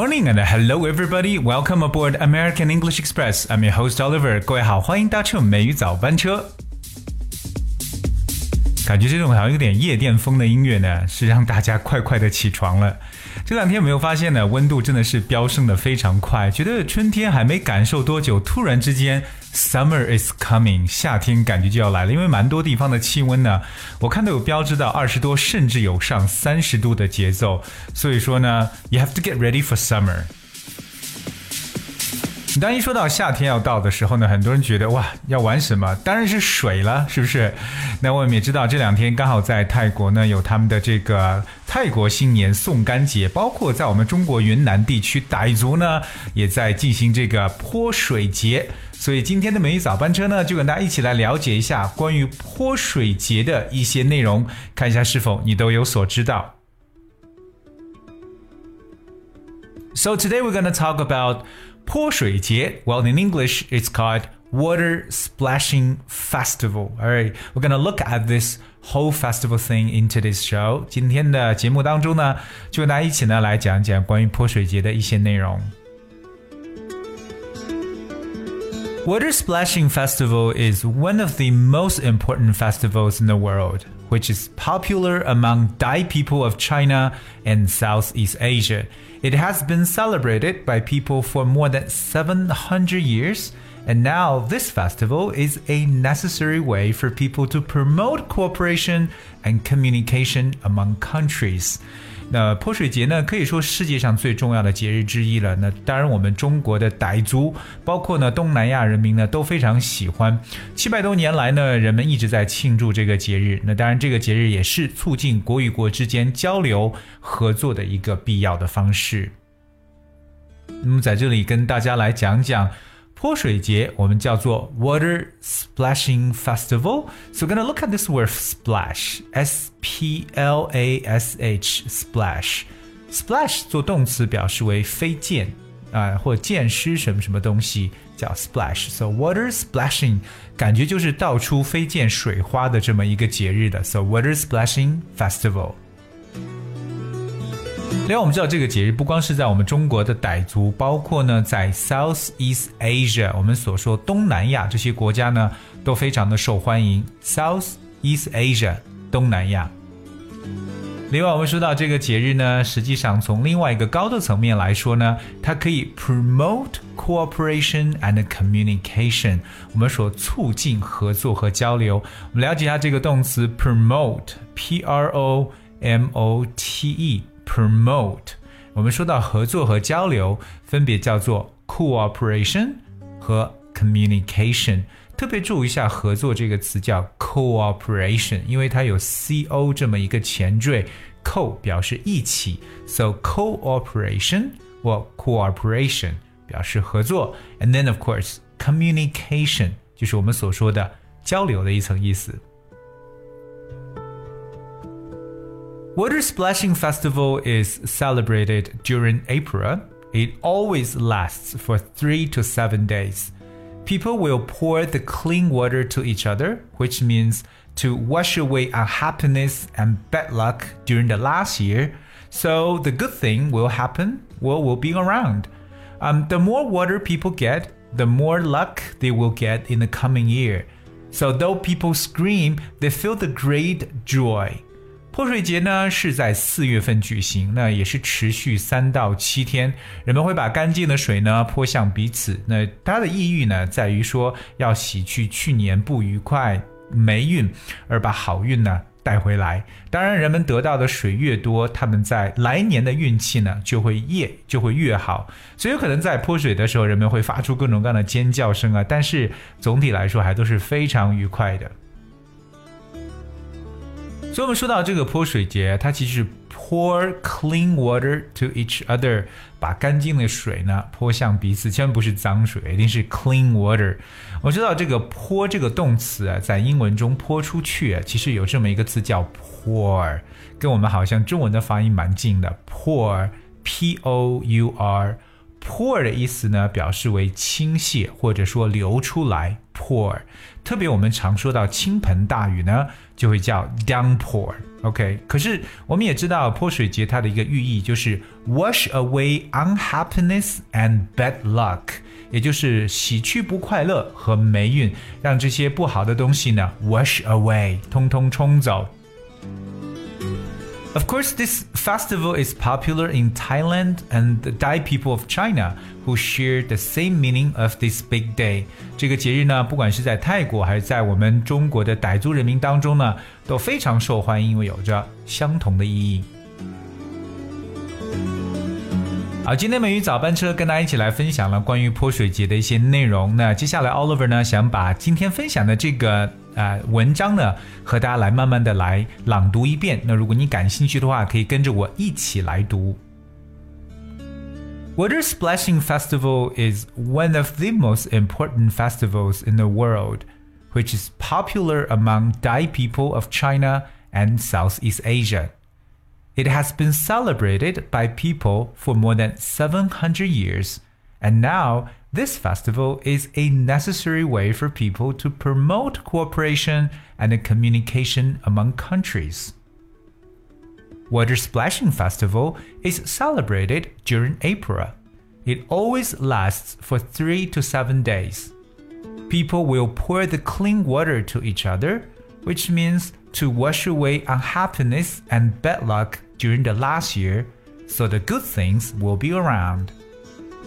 [0.00, 1.38] morning and hello everybody.
[1.38, 3.46] Welcome aboard American English Express.
[3.50, 4.42] I'm your host Oliver.
[4.42, 6.42] 各位好，欢迎搭乘美语早班车。
[8.86, 12.96] 感觉这种好像有点夜店风的音乐呢，是让大家快快的起床了。
[13.44, 14.46] 这两天有没有发现呢？
[14.46, 19.22] 温度真的是飙升的非常快，觉得春天还没感受多久，突然之间
[19.54, 22.12] summer is coming，夏天感觉就要来了。
[22.12, 23.60] 因为蛮多地方的气温呢，
[23.98, 27.62] 我看到有标志到二十多，甚至有上三十度的节奏。
[27.94, 30.22] 所以说呢，you have to get ready for summer。
[32.60, 35.94] 当一说到夏天要到的时候呢，很多人觉得哇，要玩什么？
[36.04, 37.54] 当然是水了，是不是？
[38.00, 46.02] 那我们也知道，这两天刚好在泰国呢，有他们的这个泰国新年送干节，包括在我们中国云南地区傣族呢，
[46.34, 48.68] 也在进行这个泼水节。
[48.99, 56.55] 所以今天的美语早班车呢，就跟大家一起来了解一下关于泼水节的一些内容，看一下是否你都有所知道。
[59.93, 61.45] So today we're going to talk about
[61.85, 62.81] 泼水节.
[62.85, 66.91] Well, in English, it's called Water Splashing Festival.
[66.99, 70.85] All right, we're gonna look at this whole festival thing in today's show.
[70.89, 72.35] 今天的节目当中呢，
[72.71, 75.59] 就跟大家一起呢来讲讲关于泼水节的一些内容。
[79.06, 84.48] Water Splashing Festival is one of the most important festivals in the world, which is
[84.56, 88.86] popular among Dai people of China and Southeast Asia.
[89.22, 93.52] It has been celebrated by people for more than 700 years,
[93.86, 99.08] and now this festival is a necessary way for people to promote cooperation
[99.42, 101.78] and communication among countries.
[102.32, 105.56] 那泼水节呢，可以说世界上最重要的节日之一了。
[105.56, 107.52] 那当然，我们中国的傣族，
[107.84, 110.38] 包括呢东南亚人民呢，都非常喜欢。
[110.76, 113.60] 七百多年来呢，人们一直在庆祝这个节日。
[113.64, 119.32] 那当然，这个节日也是促进国与国之间交流合作的一个必要的方式。
[120.82, 122.70] 那么在这里跟大家来讲讲。
[123.19, 127.07] 泼水节我们叫做 Water Splashing Festival.
[127.31, 132.63] So we're gonna look at this word splash, S P L A S H, splash.
[133.09, 135.47] Splash 做动词表示为飞溅
[135.91, 138.89] 啊、呃，或溅湿什么什么东西叫 splash.
[138.89, 140.19] So water splashing
[140.57, 143.81] 感觉就是到处飞溅水花的这么一个节日的。
[143.83, 145.73] So Water Splashing Festival.
[148.06, 155.50] 另外，我们知道这个节日不光是在我们中国的傣族，包括呢在 Southeast Asia，我们所说东南亚这些国家呢
[155.84, 157.04] 都非常的受欢迎。
[157.22, 158.76] Southeast Asia，
[159.10, 159.70] 东南亚。
[161.10, 169.40] 另外，我们说到这个节日呢，实际上从另外一个高的层面来说呢，它可以 promote cooperation and communication，
[169.72, 171.96] 我们说促进合作和交流。
[172.32, 177.22] 我们了解一下这个动词 promote，P R O M O T E。
[177.49, 178.33] promote，
[178.73, 182.75] 我们说到合作和交流，分别叫做 cooperation
[183.19, 184.83] 和 communication。
[185.17, 190.85] 特别注意一下“合作”这个词叫 cooperation，因为它有 co 这么一个前缀，
[191.23, 194.49] co 表示一起，so cooperation
[194.83, 196.11] 或 cooperation
[196.45, 200.91] 表示合作，and then of course communication 就是我们所说的
[201.23, 202.37] 交流的一层意思。
[205.96, 209.80] Water Splashing Festival is celebrated during April.
[210.12, 213.32] It always lasts for three to seven days.
[213.86, 217.42] People will pour the clean water to each other, which means
[217.74, 221.98] to wash away unhappiness and bad luck during the last year.
[222.30, 225.48] So the good thing will happen, will, will be around.
[226.00, 230.28] Um, the more water people get, the more luck they will get in the coming
[230.28, 230.66] year.
[231.10, 234.62] So though people scream, they feel the great joy.
[235.12, 239.72] 泼水节呢是在四月份举行，那也是持续三到七天。
[240.04, 246.60] 人们会把干净的水呢泼向彼此，那它的意义呢在于说要洗去去年不愉快
[246.90, 247.50] 霉运，
[247.88, 249.62] 而把好运呢带回来。
[249.90, 255.28] 当然，人们得到的水越多，他们在来年的运气呢就会越就会越好。
[255.56, 261.70] 所以有可能在泼水的时候，人们会发出各种各样的尖叫声啊，但是总体来说还都是非常愉快的。
[264.32, 269.24] 所以，我们说到这个泼水节，它其实是 pour clean water to each other，
[269.58, 273.96] 把干净的水呢泼向彼此，千万不是脏水，一定是 clean water。
[274.40, 280.20] 我知道这个泼这个动词啊，在英文中泼出去，啊其实有这么一个词叫 pour，
[280.58, 285.18] 跟我们好像中文的发音蛮近的，pour，p o u r。
[285.60, 289.58] Pour 的意思呢，表示为倾泻或者说流出来。
[289.72, 290.14] pour，
[290.62, 292.86] 特别我们常说到倾盆大雨呢，
[293.16, 294.52] 就会叫 downpour。
[294.82, 301.80] OK，可是我们也知道泼水节它的一个寓意就是 wash away unhappiness and bad luck，
[302.30, 304.92] 也就是洗去不快乐和霉运，
[305.22, 308.86] 让这些不好的东西呢 wash away，通通冲走。
[310.92, 316.66] Of course, this festival is popular in Thailand and the Dai people of China who share
[316.66, 318.64] the same meaning of this big day。
[318.96, 323.14] 这个节日呢，不管是在泰国还是在我们中国的傣族人民当中呢，
[323.46, 326.24] 都非常受欢迎，因为有着相同的意义。
[329.44, 333.36] 好，今天美语早班车跟大家一起来分享了关于泼水节的一些内容。
[333.36, 336.32] 那接下来 Oliver 呢，想把今天分享的这个。
[336.55, 340.01] 呃文章呢，和大家来慢慢的来朗读一遍。
[340.05, 342.97] 那如果你感兴趣的话，可以跟着我一起来读。
[344.95, 350.19] Water Splashing Festival is one of the most important festivals in the world,
[350.73, 355.49] which is popular among Dai people of China and Southeast Asia.
[356.35, 360.79] It has been celebrated by people for more than 700 years,
[361.21, 368.40] and now this festival is a necessary way for people to promote cooperation and communication
[368.44, 369.54] among countries.
[371.10, 374.88] Water Splashing Festival is celebrated during April.
[375.44, 378.52] It always lasts for three to seven days.
[379.28, 382.08] People will pour the clean water to each other,
[382.42, 387.46] which means to wash away unhappiness and bad luck during the last year,
[387.86, 389.92] so the good things will be around.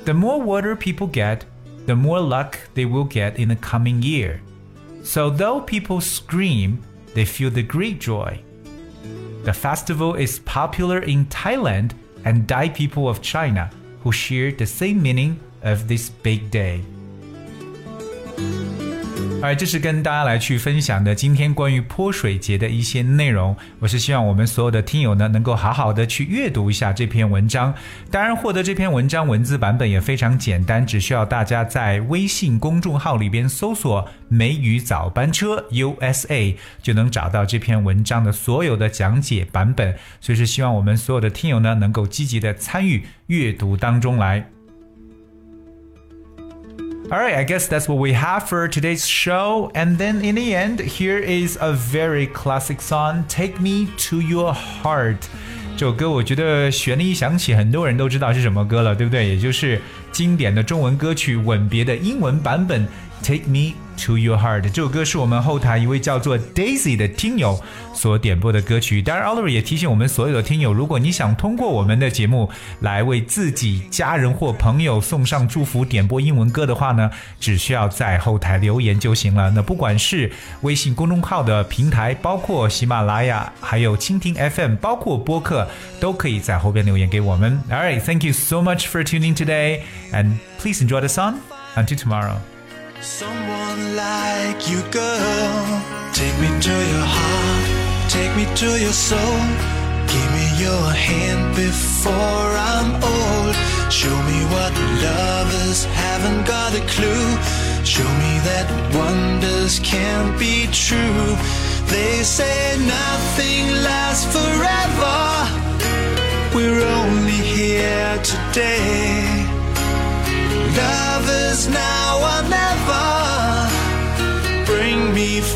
[0.06, 1.46] The more water people get,
[1.86, 4.42] the more luck they will get in the coming year.
[5.02, 6.84] So, though people scream,
[7.14, 8.42] they feel the great joy.
[9.44, 11.94] The festival is popular in Thailand
[12.26, 13.70] and Dai people of China
[14.02, 16.84] who share the same meaning of this big day.
[19.44, 23.54] 而这是跟大家来去分享的今天关于泼水节的一些内容。
[23.80, 27.74] 我是希望我们所有的听友呢，能够好好的去阅读一下这篇文章。
[28.10, 39.94] 当然，获得这篇文章文字版本也非常简单，只需要大家在微信公众号里边搜索“梅雨早班车 USA”，就能找到这篇文章的所有的讲解版本。
[40.22, 44.53] 所以是希望我们所有的听友呢，能够积极的参与阅读当中来。
[47.12, 49.70] All right, I guess that's what we have for today's show.
[49.76, 54.54] And then in the end, here is a very classic song, Take Me to Your
[54.54, 55.18] Heart.
[55.76, 59.28] 这首歌我觉得旋律一响起，很多人都知道是什么歌了，对不对？
[59.28, 59.82] 也就是
[60.14, 62.88] 经典的中文歌曲《吻别》的英文版本
[63.24, 63.74] Take Me
[64.06, 67.58] To Your Heart 这首歌是我们后台一位叫做 Daisy 的听友
[67.94, 69.02] 所点播的歌曲。
[69.02, 72.50] 当然，Oliver 也提醒我们所有的听友，如果你想通过我们的节目
[72.82, 77.10] 来为自己家人或朋友送上祝福、点播英文歌的话呢，
[77.40, 79.50] 只需要在后台留言就行了。
[79.52, 80.30] 那不管是
[80.62, 85.66] 微信公众号的平台，包括喜马拉雅，还有蜻蜓 FM，包括播客，
[86.02, 87.58] 都可以在后边留言给我们。
[87.70, 89.82] All right, thank you so much for tuning today,
[90.12, 91.36] and please enjoy the song.
[91.76, 92.53] Until tomorrow.
[93.04, 95.82] Someone like you, girl.
[96.14, 99.40] Take me to your heart, take me to your soul.
[100.08, 103.56] Give me your hand before I'm old.
[103.92, 104.72] Show me what
[105.04, 107.28] lovers haven't got a clue.
[107.84, 111.36] Show me that wonders can't be true.
[111.92, 115.20] They say nothing lasts forever.
[116.56, 119.44] We're only here today.
[120.78, 122.83] Lovers now or never.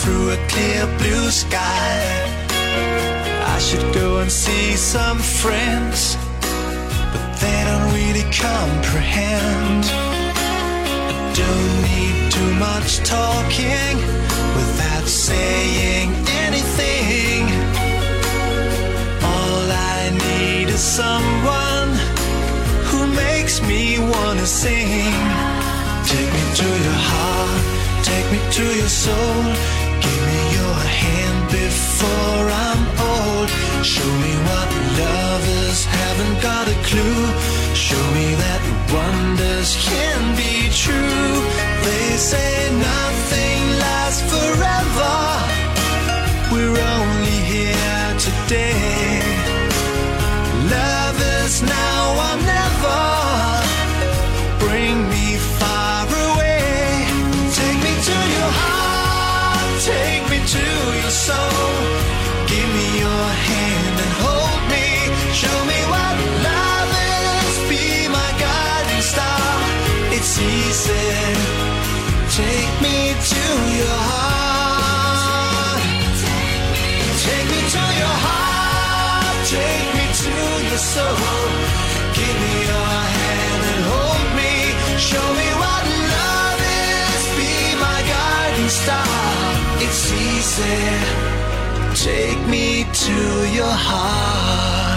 [0.00, 1.98] Through a clear blue sky.
[3.54, 6.16] I should go and see some friends,
[7.12, 9.84] but they don't really comprehend.
[11.10, 13.96] I don't need too much talking
[14.58, 16.08] without saying
[16.46, 17.42] anything.
[19.34, 19.64] All
[19.96, 21.90] I need is someone
[22.88, 25.12] who makes me wanna sing.
[26.12, 27.62] Take me to your heart,
[28.10, 29.77] take me to your soul.
[91.94, 94.87] Take me to your heart.